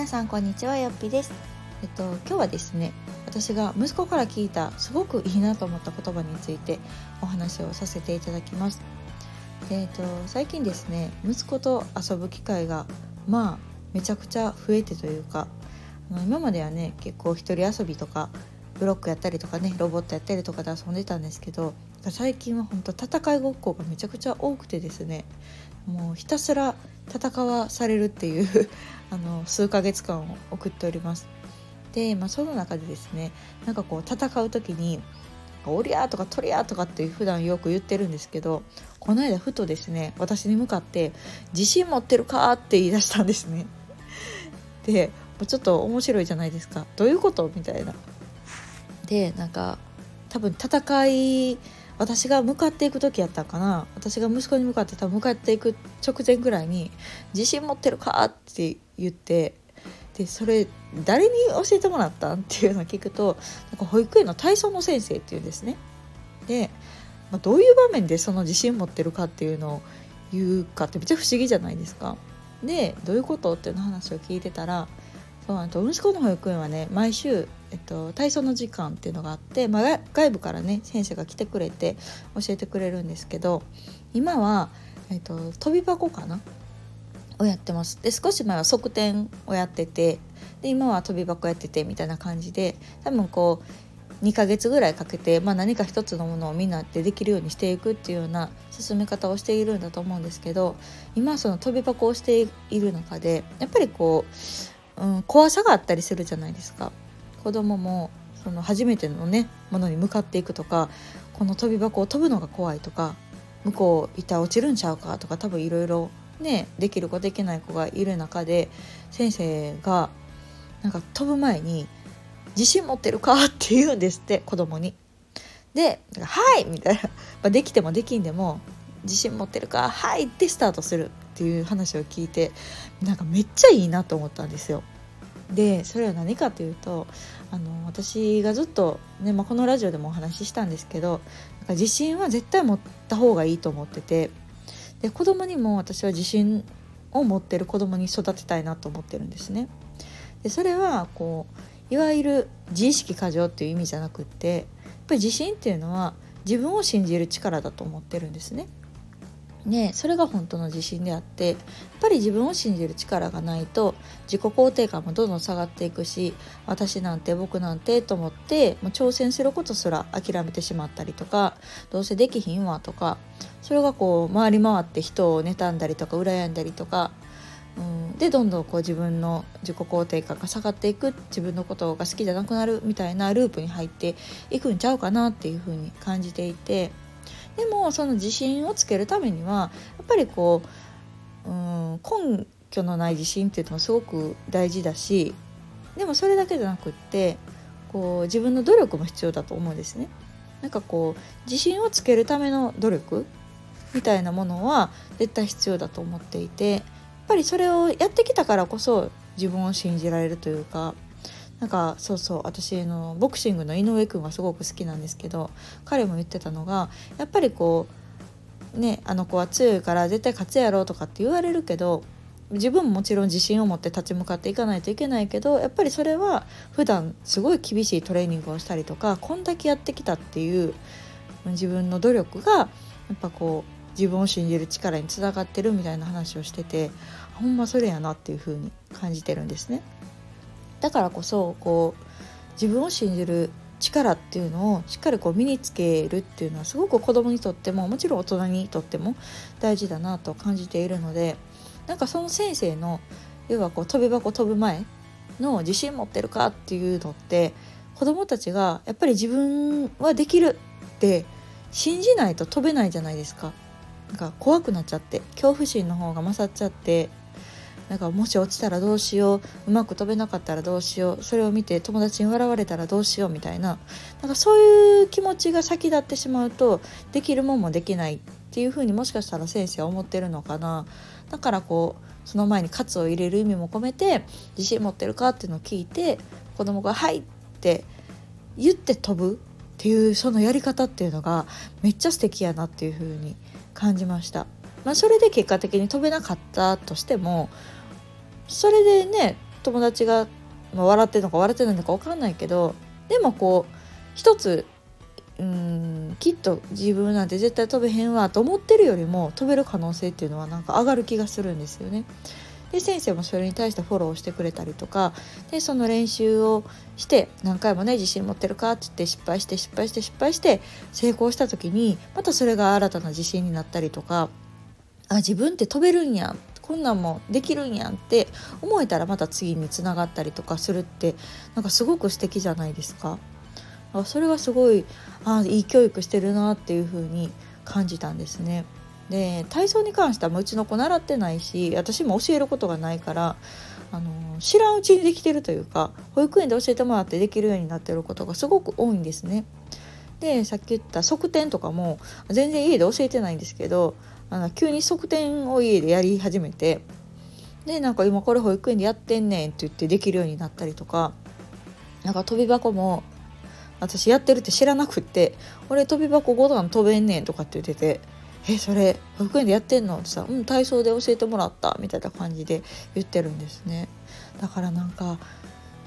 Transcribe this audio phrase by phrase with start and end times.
[0.00, 1.30] 皆さんこんにちはよっぴです。
[1.82, 2.94] えっと今日はですね
[3.26, 6.78] 私が息子から聞いたすごくいいなと思った言葉について
[7.20, 8.80] お話をさせていただきます。
[9.68, 12.86] でえっと最近ですね息子と遊ぶ機会が
[13.28, 15.48] まあめちゃくちゃ増えてというか
[16.10, 18.30] 今まではね結構一人遊びとか
[18.78, 25.26] ブロックやったりとかねロボットやったりとかで遊んでたんですけど最近は本当戦いごっこがめちゃくちゃ多くてですね
[25.86, 26.74] もうひたすら
[27.12, 28.68] 戦わされるっていう
[29.10, 31.26] あの数ヶ月間を送っております。
[31.92, 33.32] で、まあ、その中でですね
[33.66, 35.00] なんかこう戦う時に
[35.66, 38.62] 「おりゃ!」とか「とりゃ!」とかって普段よく言ってるんですけど
[39.00, 41.12] この間ふとですね私に向かって
[41.52, 43.66] 「自信持ってるか?」って言い出したんですね。
[44.86, 45.10] で
[45.46, 47.50] ちょっと面白いじゃないですかどういうこと？
[47.54, 47.94] みたいな。
[49.06, 49.78] でなんか
[50.28, 51.58] 多分戦い
[52.00, 56.90] 私が向かっていく時やったかな私が息子に向かって多分向かっていく直前ぐらいに
[57.34, 59.52] 「自信持ってるか?」って言って
[60.16, 60.66] でそれ
[61.04, 63.36] 誰に教えてもらったんっていうのを聞くと
[63.70, 65.76] なんか保育園の体操の先生っていうんですね。
[66.46, 66.70] で、
[67.30, 69.82] まあ、どういう場面でその自信持ってるかっていうのを
[70.32, 72.16] 言うかってめっちゃ不思議じゃないですか。
[72.64, 74.88] でどういうことっていうの話を聞いてたら
[75.50, 81.96] そうあと息子の保育園はね毎週えっと、体操の時間っていうのがあって、まあ、外部からね先生が来てくれて
[82.34, 83.62] 教えてくれるんですけど
[84.12, 84.70] 今は、
[85.08, 86.40] えっと、飛び箱かな？
[87.38, 88.02] をやってます。
[88.02, 90.18] で少し前は側転をやってて
[90.62, 93.62] で今は飛び箱やっててみたいな感じで多分こ
[94.20, 100.74] う2ヶ月ぐらいかけて、まあ、何か一つのものをみんなでできるようにしていくっていうような進め方をしているんだと思うんですけど
[101.14, 106.92] 今その飛び箱をしている中でやっぱりこう、うん、怖さがあったりするじゃないですか。
[107.42, 108.10] 子供も
[108.44, 110.88] その初めてのねものに向かっていくとか
[111.32, 113.14] この飛び箱を飛ぶのが怖いとか
[113.64, 118.68] 向こういたら落ちるんちゃうかとか多分いろいろねできる子できない子がいる中で
[119.10, 120.10] 先生が
[120.82, 121.86] なんか飛ぶ前に
[122.56, 124.94] 「自信持ってるか?」って言うんですって子供に。
[125.74, 127.08] で「はい!」みたいな、ま
[127.44, 128.60] あ、できてもできんでも
[129.04, 132.52] 「自信持ってるかはい!」ってスタートするっていう話を聞いて
[133.02, 134.82] なんかめっちゃいいなと思ったんですよ。
[135.50, 137.06] でそれは何かというと
[137.50, 141.20] あの私がずっと、ねまあ、このラジオでもお話ししたんですけど
[141.60, 142.78] なんか自信は絶対持っ
[143.08, 144.30] た方がいいと思ってて
[145.00, 146.62] で子供にも私は自信
[147.10, 149.68] を持ってる子供に育てたいなと思ってるんですね。
[150.42, 151.46] でそれはこ
[151.90, 154.64] ういわゆる自意識過剰っていう意味じゃなくってやっ
[155.08, 156.12] ぱり自信っていうのは
[156.44, 158.68] 自分を信じる力だと思ってるんですね。
[159.66, 161.56] ね、それが本当の自信であってやっ
[162.00, 163.94] ぱり自分を信じる力がないと
[164.24, 166.34] 自己肯定感もどんどん下がっていくし
[166.66, 171.58] 私なんて僕なんてと思ってもう挑戦することすら諦めてしまったりとか
[171.90, 173.18] どうせできひんわとか
[173.60, 177.10] それがこう回り回って人を妬んだりとか羨んだりとか、
[177.76, 184.14] うん、でどんどんこう自分の自己肯定感が下がっていく自分のことが好きじゃなくなるみたいなループに入って
[184.50, 186.90] いくんちゃうかなっていうふうに感じていて。
[187.56, 190.62] でもその自信をつけるためにはやっぱりこ
[191.44, 192.00] ううん
[192.36, 195.34] 根拠のない自信っていうのもすごく大事だし
[195.96, 197.36] でもそれだけじゃなくって
[197.92, 200.08] こう自分の努力も必要だと思うんですね。
[200.62, 203.26] なんかこう自信をつけるための努力
[203.94, 206.82] みたいなものは絶対必要だと思っていてやっ
[207.28, 210.94] ぱりそれをやってきたからこそ自分を信じられるというか
[211.60, 215.50] なんかそうそう私のボクシングの井上君がすごく好きなんですけど
[215.84, 216.88] 彼も言ってたのが
[217.18, 217.86] やっぱりこ
[218.74, 222.02] うねあの子は強いから絶対勝つやろうとかって言われるけど
[222.50, 230.74] 自分ももちろん自信を持って立ち向かっていかないといけないけどやっぱりそれは普段すごい厳しいトレーニングをしたりとかこんだけやってきたっていう
[231.46, 232.68] 自分の努力がや
[233.12, 236.90] っぱこう自分を信じる力につながってるみたいな話をしてて
[237.34, 239.82] ほんまそれやなっていう風に感じてるんですね。
[240.80, 249.16] だからこそこう自分を信じる力っていうのをしっかりこう身につけるっていうのはすごく子供にとってももちろん大人にとっても
[249.60, 251.36] 大事だなと感じているので
[251.86, 253.00] なんかその先生の
[253.48, 254.84] 要はこう飛び箱飛ぶ前
[255.40, 257.52] の自信持ってるかっていうのって
[257.94, 260.58] 子供たちがやっぱり自分はできる
[260.96, 261.24] って
[261.72, 263.52] 信じないと飛べないじゃないですか。
[264.08, 267.10] なんか怖くなっちゃって恐怖心の方が勝っちゃって
[267.90, 273.78] なんかもし落ちたらどうしよううまく飛べなかったらどうしようそれを見て友達に笑われたらどうしようみたいな
[274.22, 278.18] なんかそういう気持ちが先立ってしまうとできるもんもできないっ
[278.52, 280.86] ていうふうにもしかしたら先生は思ってるのかな
[281.30, 284.24] だからこうその前に「喝を入れる意味も込めて
[284.56, 286.20] 「自信持ってるか?」っていうのを聞いて
[286.56, 287.22] 子供が「はい」っ
[287.60, 287.84] て
[288.56, 289.36] 言って飛ぶっ
[289.78, 291.44] ていうそのやり方っていうのが
[291.82, 293.34] めっちゃ素敵やなっていうふうに
[293.74, 294.46] 感じました。
[294.84, 297.50] まあ、それで結果的に飛べなかったとしても
[298.50, 300.26] それでね友達が、
[300.74, 302.74] まあ、笑ってるのか笑ってないのか分かんないけど
[303.08, 303.74] でもこう
[304.14, 304.66] 一つ
[305.38, 312.04] うんきっと自分なんて絶対飛べへんわと思ってるよりも飛べる可能性っていうのはなんか上がる気がするんですよね。
[312.72, 315.12] で先生もそれに対してフォローしてくれたりとか
[315.50, 316.62] でその練習を
[316.96, 320.60] して何回もね自信持ってるかって言って失敗して失敗して失敗して
[320.92, 324.28] 成功した時にまたそれが新たな自信になったりとか
[325.08, 326.36] あ自分って飛べるんや
[326.70, 328.28] こんなんもできるんやんって
[328.62, 331.16] 思えたらまた次につながったりとかするって
[331.56, 333.18] なんかすごく素敵じゃないですか。
[334.04, 334.84] それがすごい
[335.24, 337.32] あいい教育してるなっていう風に
[337.64, 338.64] 感じたんですね。
[339.08, 343.34] で体操に関してはもうちの子習ってないし私も教えることがないから
[343.90, 349.44] あの知らんうちにできてるというか保育園で教えてもらってできるようになってることがすごく多いんですね。
[350.20, 353.96] でさっき言った側転とかも全然家で教えてないんですけど
[354.30, 356.80] あの急に側転を家でやり始めて
[357.66, 361.12] でなんか今これ保育園でやってんねんって言ってできるようになったりとか
[362.04, 363.02] なんか飛び箱も
[363.80, 365.34] 私やってるって知らなくって
[365.68, 368.00] 「俺飛び箱5段飛べんねん」とかって言ってて
[368.48, 372.62] 「えそれ保育園でやってんの?」ってさ「うん体操で教えてもらった」みたいな感じで
[372.94, 373.88] 言ってるんですね。
[374.40, 375.18] だからなんか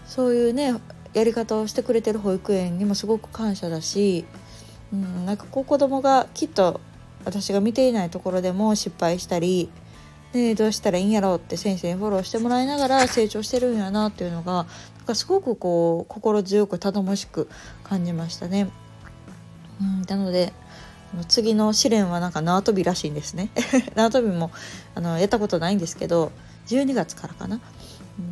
[0.06, 0.76] そういうね
[1.14, 4.26] やり方をしてくれてる保育園にもすごく感謝だし、
[4.92, 6.82] うん、なんかこう子供がきっと
[7.26, 9.70] 私が見ていないところでも失敗したり
[10.34, 14.66] でどうしたらいいんやろうって先生にフォローしてもらいながら成長してるんやなっていうのが
[14.98, 17.48] なんかすごくこう心強く頼もしく
[17.84, 18.70] 感じましたね。
[19.82, 20.54] うん、なので
[21.28, 23.50] 次の試練はなんか縄跳びらしいんですね
[23.96, 24.50] 縄跳びも
[24.96, 26.32] あのやったことないんですけど
[26.68, 27.60] 12月からかな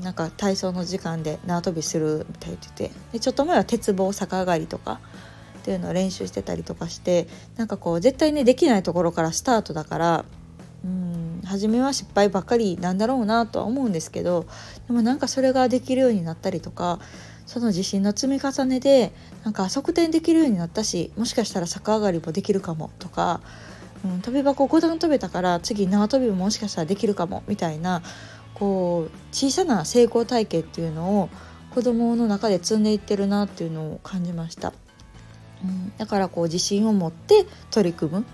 [0.02, 5.00] なんか体操の時間で縄跳びするみたいって言ってでちょっと前は鉄棒逆上がりとか
[5.62, 10.26] っていうのを練習してたりとかしてなんかこう絶対ねできないところからスタートだから
[10.84, 14.48] うん初めは失敗ばっかりなんだろうなとは思うんですけど
[14.88, 17.00] でもなんかそれができるようになったりとか
[17.46, 19.12] その自信の積み重ねで
[19.44, 23.42] なんか側転できるようになったしもしかしたら逆上がりもできるかもとか、
[24.04, 28.02] うん、飛び箱5段飛べたから次縄跳びももしかしたらできるかもみたいな
[28.54, 31.30] こう小さな成功体験っていうのを
[31.74, 34.74] 子どもの中で積んでいってるなっていうのを感じました。
[35.64, 38.26] うん、だからこう自信を持って取り組む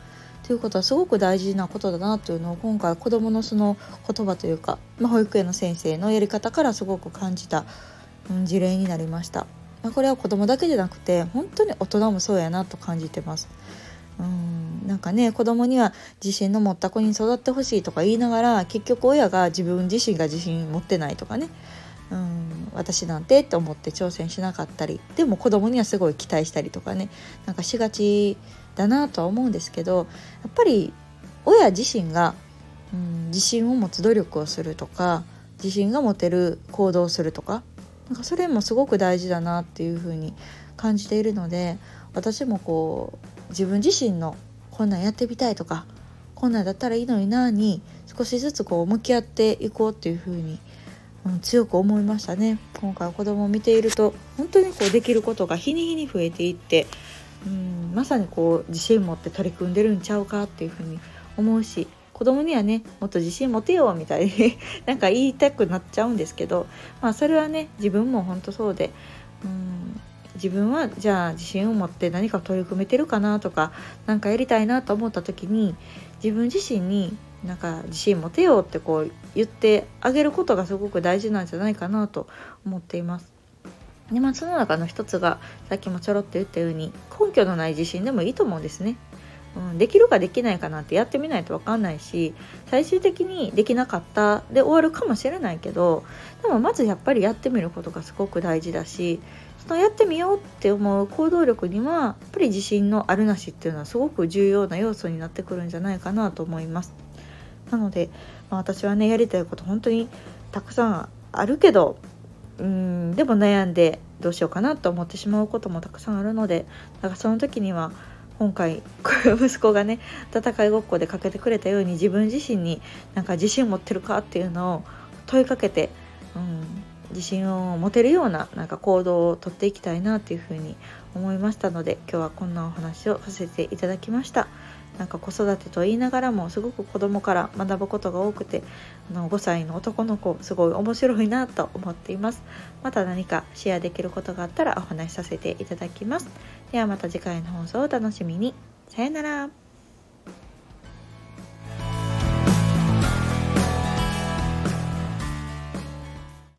[0.47, 3.75] ということはすごく大事なことだなというのを今回子どものその
[4.09, 7.65] 言葉というか、まあ、保育園の先生のやり方からすごく感じた、
[8.29, 9.45] うん、事例になりました。
[9.83, 13.49] まあ、これは子どもだけじゃなくて本当に大人もそうやなと感じてます。
[14.19, 15.93] うんなんかね子供には
[16.23, 21.49] 自信の持った子に育ってほしいとか言いながら結局親が自分自身が自信持ってないとかね
[22.09, 22.46] うん
[22.77, 27.09] 私なんてって思って挑戦しなかったりでも子供にはすごい期待したりとかね
[27.45, 28.37] なんかしがち
[28.75, 30.03] だなとは思うんですけどや
[30.49, 30.93] っぱり
[31.45, 32.35] 親自身が、
[32.93, 35.23] うん、自信を持つ努力をするとか
[35.55, 37.63] 自信が持てる行動をするとか
[38.09, 40.33] なんかそれもすごく大事だなっていうふうに
[40.77, 41.77] 感じているので
[42.13, 44.35] 私もこう自分自身の
[44.71, 45.85] こんなんやってみたいとか
[46.35, 50.59] こんなんだったらいいのになに少しずつこう向き合っていこうっていうふうに、
[51.27, 52.57] うん、強く思いましたね。
[52.79, 56.87] 今回子供を見ていると本当にこうできることが日に日に増えていって
[57.45, 60.99] うんまさにこう自信持って取り組んでるんちゃうかっていうふうに
[61.35, 64.57] 思うし子供にはねもっと自信持てよみたいに
[64.87, 66.65] なんか言いたくなっちゃうんですけど
[67.01, 68.91] まあそれはね自分も本当そうで
[69.43, 69.99] うん
[70.35, 73.71] 自分はじゃあ自信を持って何か取り組めてるかなとか
[74.05, 75.75] 何かやりたいなと思った時に
[76.23, 77.15] 自分自身に
[77.45, 82.27] なんか自信持てよってこう言ってあげることがすごく大事なんじゃないかなと
[82.65, 83.31] 思っています。
[84.11, 88.95] でまあ、その中の一つがさっきもちょろっと言ったように根拠のない自信でもいいと思うんですね。
[89.57, 92.35] うん、できるかできないかなんてやってみないと分かんないし
[92.67, 96.03] 最終的にできなかったで終わるかもしれないけど
[96.43, 99.19] でもまずやっぱりやってみることがすごく大事だし
[99.57, 107.06] そのやってみようって思う行動力にはやっぱり自信のあるなしっていうのはすごく重要な要素になってくるんじゃないかなと思います。
[107.71, 108.09] なので、
[108.49, 110.07] まあ、私はねやりたいこと本当に
[110.51, 111.97] たくさんあるけど
[112.59, 116.65] うんでも悩んでどうしようかなと思ってしまうこともたくさんあるので
[117.01, 117.91] だからその時には
[118.39, 118.81] 今回
[119.25, 119.99] 息子がね
[120.33, 122.81] 戦いごっこでかけてくれたように自分自身に
[123.15, 124.83] なんか自信を持ってるかっていうのを
[125.25, 125.89] 問いかけて、
[126.35, 126.63] うん、
[127.09, 130.75] 自信を持てるようななんか行動をとっていきたいなっていうふうに
[131.15, 134.47] 思いましたので今日はこんなお話をさせていただきました。
[134.97, 138.63] なんか子育てと言いながらもすごく子供から学ぶことが多くて
[139.11, 142.43] あの5歳の男の子すごい面白いなと思っています。
[142.83, 146.27] また何かシェアできることがあったらお話しさせていただきます。
[146.71, 148.53] ではまた次回の放送をお楽しみに。
[148.87, 149.66] さよなら。